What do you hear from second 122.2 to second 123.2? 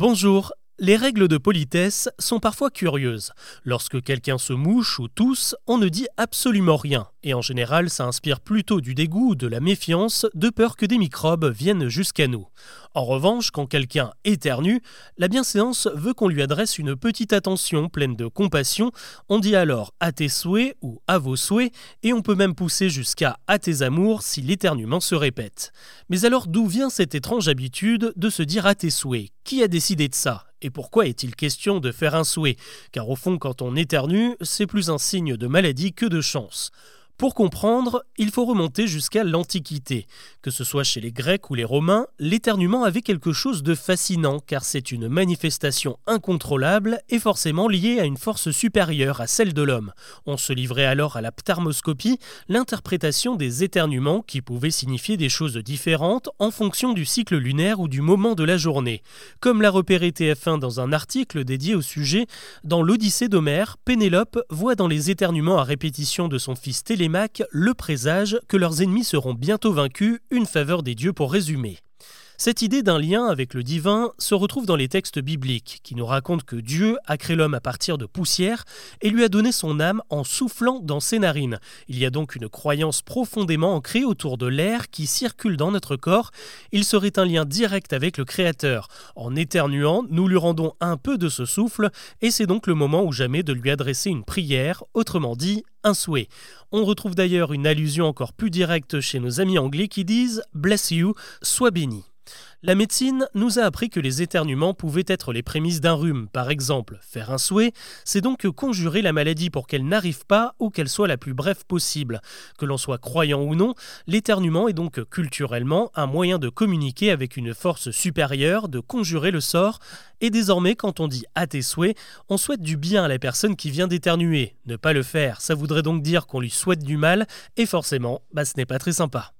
on souhaite du bien à la